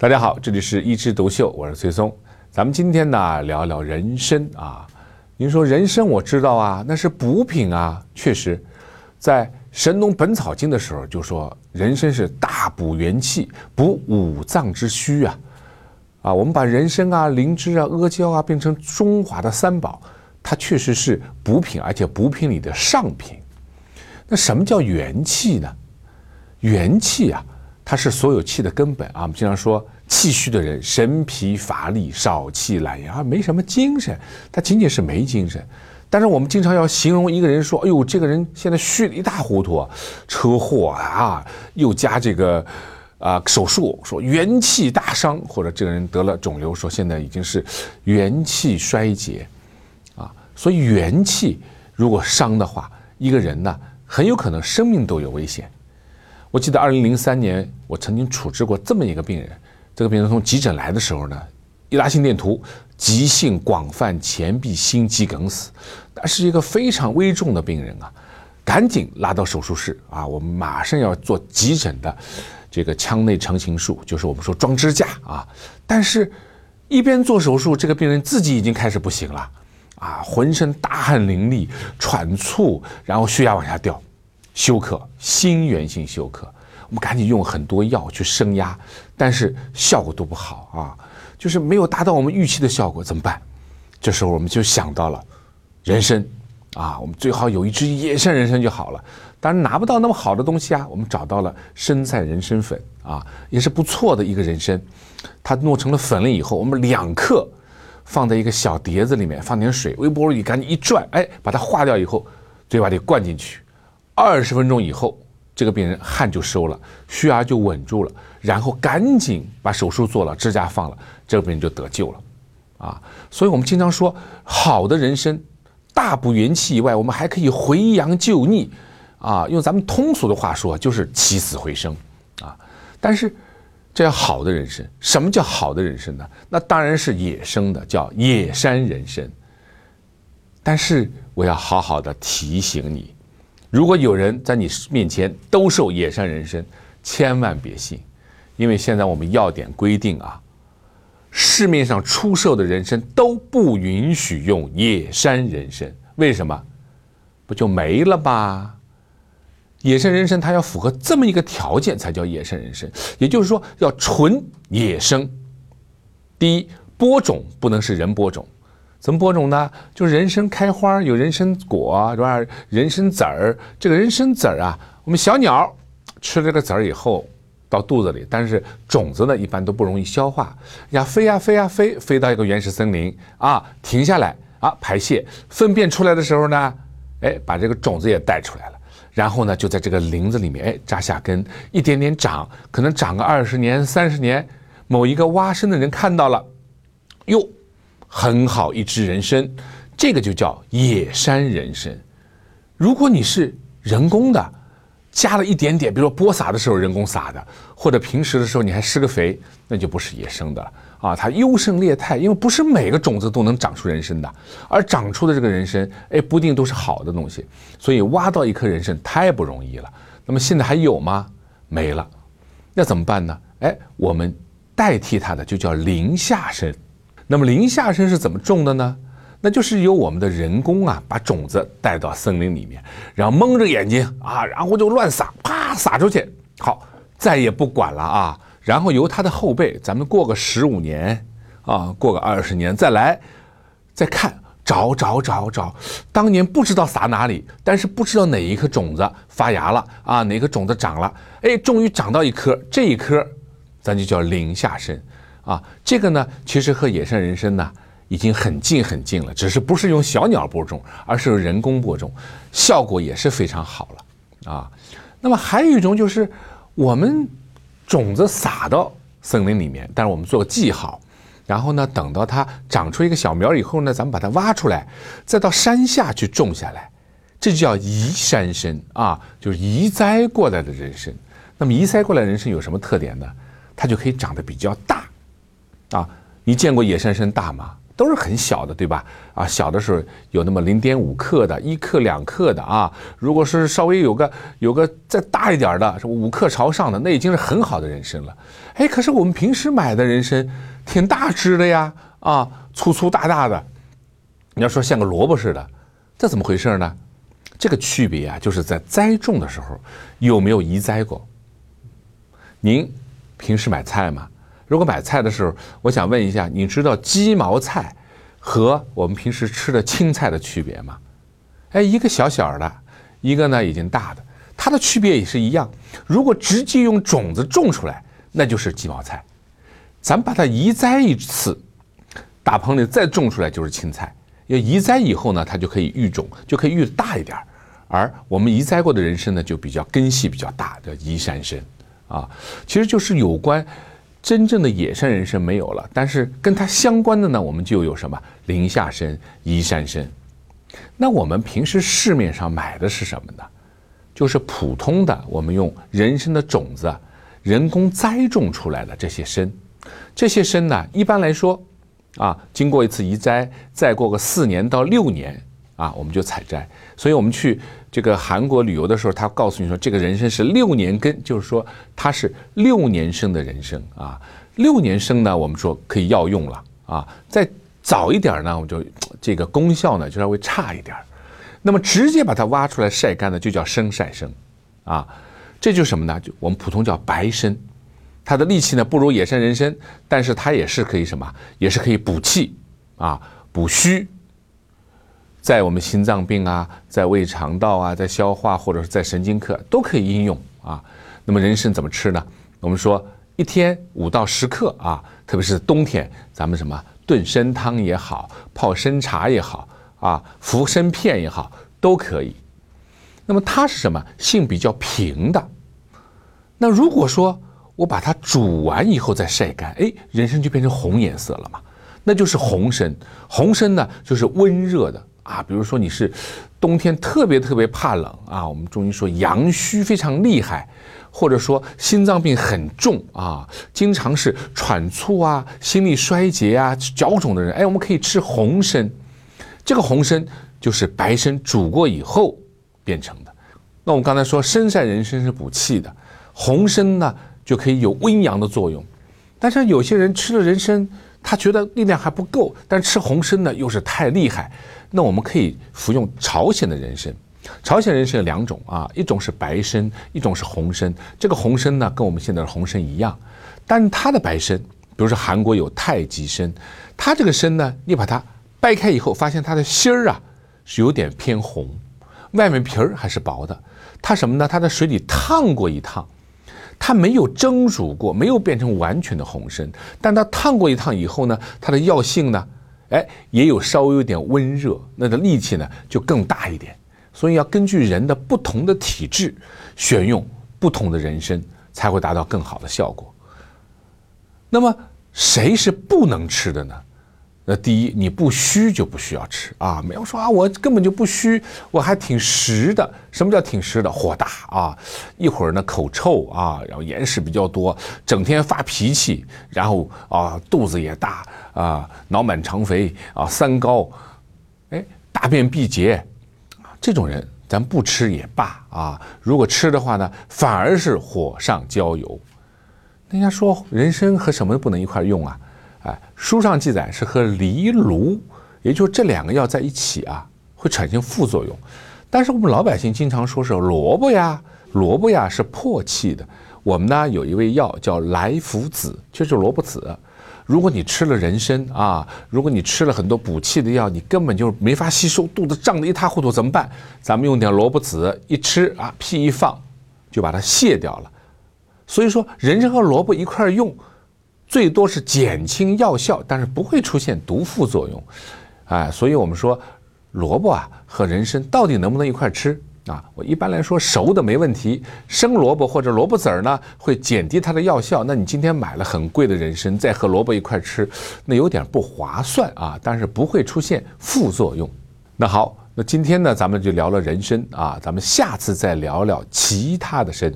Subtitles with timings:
[0.00, 2.16] 大家好，这里是一枝独秀，我是崔松。
[2.52, 4.86] 咱们今天呢聊聊人参啊。
[5.36, 8.00] 您说人参，我知道啊，那是补品啊。
[8.14, 8.62] 确实，
[9.18, 15.38] 在《神农本草经》的时候就说，人参是大补元气、补五脏之虚啊。
[16.22, 20.00] 啊，我们把人参啊、灵芝啊、阿胶啊变成中华的三宝，
[20.44, 23.36] 它确实是补品，而且补品里的上品。
[24.28, 25.68] 那什么叫元气呢？
[26.60, 27.44] 元气啊。
[27.90, 29.22] 它是所有气的根本啊！
[29.22, 34.14] 我们经常说，气虚的人神疲乏力、少气懒言啊，没什么精神。
[34.52, 35.66] 他仅仅是没精神。
[36.10, 39.88] 但是我们经常要形容一个人说：“哎呦，这个人现在虚的一塌糊涂，
[40.26, 42.62] 车祸啊，又加这个
[43.16, 47.64] 啊手术，说元气大伤，或者这个人得了肿瘤，说现在已经是
[48.04, 49.48] 元气衰竭
[50.14, 50.30] 啊。
[50.54, 51.58] 所以元气
[51.94, 53.74] 如果伤的话，一个人呢，
[54.04, 55.66] 很有可能生命都有危险。”
[56.50, 59.50] 我记得二零零三年，我曾经处置过这么一个病人。
[59.94, 61.38] 这个病人从急诊来的时候呢，
[61.88, 62.62] 一拉心电图，
[62.96, 65.70] 急性广泛前壁心肌梗死，
[66.14, 68.10] 那是一个非常危重的病人啊，
[68.64, 72.16] 赶紧拉到手术室啊，我们马上要做急诊的
[72.70, 75.46] 这个腔内成形术，就是我们说装支架啊。
[75.86, 76.30] 但是，
[76.86, 79.50] 一边做手术，这个病人自己已经开始不行了
[79.96, 84.00] 啊，浑身大汗淋漓，喘促，然后血压往下掉。
[84.58, 86.52] 休克，心源性休克，
[86.88, 88.76] 我们赶紧用很多药去升压，
[89.16, 90.98] 但是效果都不好啊，
[91.38, 93.40] 就是没有达到我们预期的效果，怎么办？
[94.00, 95.24] 这时候我们就想到了
[95.84, 96.26] 人参
[96.74, 99.04] 啊，我们最好有一支野生人参就好了。
[99.38, 104.82] 当然拿不到那么好的东西啊，我们找到了生菜人参粉啊，也是不错的一个人参，
[105.40, 107.46] 它弄成了粉了以后，我们两克
[108.04, 112.26] 放在一个小碟子里面，放点水，微波炉里赶紧一转，哎，把它化掉以后，
[112.68, 113.60] 嘴巴里灌进去。
[114.20, 115.16] 二十分钟以后，
[115.54, 122.20] 这个病人汗就收了，血压就稳住了，然后赶紧把手术做了，支架放了，这个病人就得救了，
[122.78, 123.00] 啊！
[123.30, 125.38] 所以我们经常说，好的人参
[125.94, 128.68] 大补元气以外，我们还可以回阳救逆，
[129.20, 131.96] 啊，用咱们通俗的话说，就是起死回生，
[132.42, 132.58] 啊！
[133.00, 133.32] 但是
[133.94, 136.28] 这要好的人参，什么叫好的人参呢？
[136.48, 139.30] 那当然是野生的，叫野山人参。
[140.60, 143.14] 但是我要好好的提醒你。
[143.70, 146.64] 如果有人在你面前兜售野山人参，
[147.02, 148.00] 千万别信，
[148.56, 150.40] 因为现在我们药典规定啊，
[151.30, 155.94] 市面上出售的人参都不允许用野山人参。
[156.16, 156.62] 为什么？
[157.46, 158.74] 不就没了吧？
[159.82, 165.30] 野生人参它要符合这么一个条件才叫野生人参，也就是说要纯野生。
[166.38, 168.46] 第一，播种不能是人播种。
[169.00, 169.70] 怎么播种呢？
[169.94, 172.40] 就是人参开花有人参果，是吧？
[172.68, 175.72] 人参籽儿，这个人参籽儿啊，我们小鸟
[176.20, 177.24] 吃了这个籽儿以后
[177.68, 180.56] 到肚子里，但是种子呢一般都不容易消化，
[180.90, 186.74] 呀飞呀飞呀飞，飞到一个原始森林啊，停下来啊排泄，粪便出来的时候呢，
[187.20, 188.78] 哎把这个种子也带出来了，
[189.12, 194.44] 然后呢就在这个林子里面哎扎下根，一点点长，可能长个二十年三十年，
[194.88, 196.44] 某一个挖参的人看到了，
[197.26, 197.48] 哟。
[198.08, 199.48] 很好，一支人参，
[199.96, 201.96] 这个就叫野山人参。
[202.76, 204.52] 如果你是人工的，
[205.12, 211.16] 加了一点点，比如说播撒的时候人工撒的，或者平时的时候你还施个肥，那就不是野生的了啊。
[211.16, 214.32] 它优胜劣汰，因为不是每个种子都能长出人参的，
[214.68, 217.44] 而长出的这个人参，哎，不一定都是好的东西。
[217.78, 219.92] 所以挖到一颗人参太不容易了。
[220.24, 221.26] 那么现在还有吗？
[221.68, 222.08] 没了。
[222.74, 223.36] 那怎么办呢？
[223.60, 224.32] 哎，我们
[224.74, 226.72] 代替它的就叫林下参。
[227.28, 228.96] 那么林下参是怎么种的呢？
[229.40, 232.82] 那就是由我们的人工啊，把种子带到森林里面，
[233.14, 236.28] 然后蒙着眼睛啊，然后就乱撒，啪撒出去，
[236.58, 236.84] 好，
[237.16, 238.40] 再也不管了啊。
[238.60, 241.24] 然后由他的后辈，咱们过个十五年
[241.62, 243.20] 啊，过个二十年再来，
[243.94, 245.74] 再看找找找找，
[246.10, 253.24] 当年不知道撒哪里，但是不知道哪一颗种子发芽了啊，哪个种子长了，哎，终于长到一颗，这一颗
[253.80, 255.00] 咱就叫林下参。
[255.48, 257.72] 啊，这个呢，其实和野生人参呢
[258.08, 262.12] 已经很近很近了，只是不是用小鸟播种，而是用人工播种，
[262.52, 264.70] 效果也是非常好了啊。
[265.22, 266.30] 那么还有一种就是
[266.74, 267.26] 我们
[267.86, 268.92] 种子撒到
[269.22, 271.00] 森林里面，但是我们做个记号，
[271.46, 274.86] 然后呢，等到它长出一个小苗以后呢，咱们把它挖出来，
[275.24, 276.90] 再到山下去种下来，
[277.40, 281.14] 这就叫移山参啊，就是移栽过来的人参。
[281.56, 283.26] 那么移栽过来人参有什么特点呢？
[283.74, 285.07] 它就可以长得比较大。
[285.90, 286.08] 啊，
[286.44, 287.74] 你见过野山参大吗？
[287.96, 289.04] 都是很小的，对吧？
[289.34, 290.00] 啊，小的时候
[290.30, 292.92] 有那么零点五克的，一克两克的啊。
[293.16, 294.30] 如果是稍微有个
[294.60, 298.36] 有个再大一点的，什么五克朝上的，那已经是很好的人参了。
[298.74, 300.48] 哎，可是我们平时买的人参
[300.86, 303.66] 挺大只的呀，啊，粗粗大大的，
[304.54, 305.70] 你要说像个萝卜似的，
[306.16, 306.96] 这怎么回事呢？
[307.58, 309.76] 这个区别啊，就是在栽种的时候
[310.20, 311.26] 有没有移栽过。
[312.60, 312.88] 您
[313.36, 314.28] 平时买菜吗？
[314.68, 317.92] 如果买菜的时候，我想问一下，你知道鸡毛菜
[318.38, 320.96] 和我们平时吃的青菜的区别吗？
[321.70, 322.72] 哎，一个小小的，
[323.20, 324.22] 一个呢已经大的，
[324.56, 325.68] 它的区别也是一样。
[326.06, 329.24] 如果直接用种子种出来，那就是鸡毛菜。
[330.00, 331.58] 咱把它移栽一次，
[332.42, 334.14] 大棚里再种出来就是青菜。
[334.46, 337.44] 要移栽以后呢，它就可以育种，就可以育大一点儿。
[337.88, 341.58] 而我们移栽过的人参呢，就比较根系比较大，叫移山参
[342.06, 342.28] 啊，
[342.66, 343.66] 其实就是有关。
[344.28, 350.06] 真正的野山人参没有了，但是跟它相关的呢，我们就有什么林下参、移山参。
[350.98, 353.42] 那我们平时市面上买的是什么呢？
[354.14, 356.94] 就是普通的，我们用人参的种子
[357.42, 359.50] 人工栽种出来的这些参。
[360.14, 361.58] 这些参呢，一般来说，
[362.18, 365.42] 啊，经过一次移栽，再过个四年到六年。
[365.78, 371.64] 啊，我们就采摘，所以我们去这个韩国旅游的时候，他告诉你说，这个人参是六年根，就是说
[371.94, 374.20] 它是六年生的人参啊。
[374.56, 377.06] 六年生呢，我们说可以药用了啊。
[377.28, 377.48] 再
[377.80, 378.84] 早一点呢，我就
[379.20, 380.96] 这个功效呢就稍微差一点。
[381.62, 384.28] 那么直接把它挖出来晒干的，就叫生晒参
[384.82, 385.06] 啊。
[385.60, 386.18] 这就是什么呢？
[386.18, 387.56] 就我们普通叫白参，
[388.24, 389.72] 它的力气呢不如野生人参，
[390.08, 392.56] 但是它也是可以什么，也是可以补气
[392.96, 393.20] 啊，
[393.52, 394.08] 补虚。
[395.48, 400.84] 在我们心脏病啊，在胃肠道啊，在消化或者是在神经科都可以应用啊。
[401.24, 402.22] 那么人参怎么吃呢？
[402.60, 403.02] 我们说
[403.36, 409.66] 一天五到十克啊，特别是冬天，咱们什么炖参汤也好，泡参茶也好
[410.00, 411.50] 啊，服参片也好，
[411.80, 412.36] 都可以。
[413.24, 414.04] 那么它是什么？
[414.18, 415.48] 性比较平的。
[416.58, 417.40] 那如果说
[417.74, 421.58] 我把它煮完以后再晒干，哎，人参就变成红颜色了嘛，
[422.04, 422.94] 那就是红参。
[423.30, 425.02] 红参呢，就是温热的。
[425.28, 426.10] 啊，比如说你是
[426.58, 430.66] 冬天特别特别怕冷啊，我们中医说阳虚非常厉害，
[431.10, 438.90] 或者说心脏病很重啊，经常是喘促啊、心力衰竭啊、脚肿的人，哎，我们可以吃红参。
[439.64, 440.24] 这个红参
[440.58, 442.34] 就是白参煮过以后
[442.82, 443.30] 变成的。
[443.84, 445.94] 那我们刚才说参晒人参是补气的，
[446.32, 447.14] 红参呢
[447.44, 448.82] 就可以有温阳的作用。
[449.38, 450.88] 但是有些人吃了人参，
[451.22, 454.50] 他觉得力量还不够，但吃红参呢又是太厉害。
[454.90, 457.14] 那我们可以服用朝鲜的人参，
[457.62, 460.92] 朝鲜人参有两种啊，一种是白参，一种是红参。
[461.18, 463.18] 这个红参呢，跟我们现在的红参一样，
[463.66, 466.50] 但它的白参，比如说韩国有太极参，
[466.96, 468.22] 它这个参呢，你把它
[468.60, 470.20] 掰开以后，发现它的芯儿啊
[470.64, 471.68] 是有点偏红，
[472.32, 473.58] 外面皮儿还是薄的。
[474.00, 474.48] 它什么呢？
[474.48, 476.08] 它在水里烫过一趟，
[476.78, 479.70] 它没有蒸煮过，没有变成完全的红参，
[480.00, 482.48] 但它烫过一趟以后呢，它的药性呢？
[482.90, 486.74] 哎，也有稍微有点温热，那个力气呢就更大一点，
[487.12, 489.34] 所以要根据人的不同的体质，
[489.76, 490.26] 选用
[490.58, 491.42] 不同的人参，
[491.72, 493.14] 才会达到更好的效果。
[494.48, 494.74] 那么
[495.12, 496.74] 谁是不能吃的呢？
[497.50, 499.80] 那第一，你不虚就不需要吃啊！
[499.82, 502.92] 没有说啊，我根本就不虚，我还挺实的。
[503.10, 503.90] 什么叫挺实的？
[503.90, 504.78] 火大啊！
[505.16, 507.74] 一会儿呢口臭啊，然后眼屎比较多，
[508.04, 511.24] 整天发脾气，然后啊肚子也大
[511.54, 513.88] 啊，脑满肠肥啊，三高，
[514.68, 516.04] 哎，大便闭结，
[516.78, 519.00] 这种人咱不吃也罢啊。
[519.22, 522.20] 如果吃的话呢，反而是火上浇油。
[523.08, 525.40] 人家说人参和什么不能一块用啊？
[526.16, 528.20] 书上记载是和藜芦，
[528.62, 530.26] 也就是这两个药在一起啊，
[530.56, 531.56] 会产生副作用。
[532.10, 534.42] 但是我们老百姓经常说是萝卜呀，
[534.72, 536.26] 萝卜呀是破气的。
[536.62, 539.96] 我们呢有一味药叫来福子，就是萝卜籽。
[540.44, 546.68] 如果你吃了人参啊，如果你吃了很多补气的药，你根本就没法吸收，肚子胀得一塌糊涂，怎么办？
[547.02, 549.60] 咱们用点萝卜籽一吃啊，屁一放，
[550.10, 551.10] 就把它泻掉了。
[551.86, 553.74] 所以说，人参和萝卜一块用。
[554.48, 558.02] 最多是减轻药效，但是不会出现毒副作用，
[558.64, 559.60] 哎，所以我们说
[560.12, 563.04] 萝卜啊和人参到底能不能一块吃啊？
[563.14, 568.02] 我一般来说熟的没问题，生萝卜或者萝卜籽儿呢会减低它的药效。
[568.02, 570.88] 那你今天买了很贵的人参，再和萝卜一块吃，
[571.26, 572.80] 那有点不划算啊。
[572.82, 574.68] 但是不会出现副作用。
[575.14, 580.32] 那好，那今天呢咱们就聊了人参啊，咱们下次再聊聊其他的参。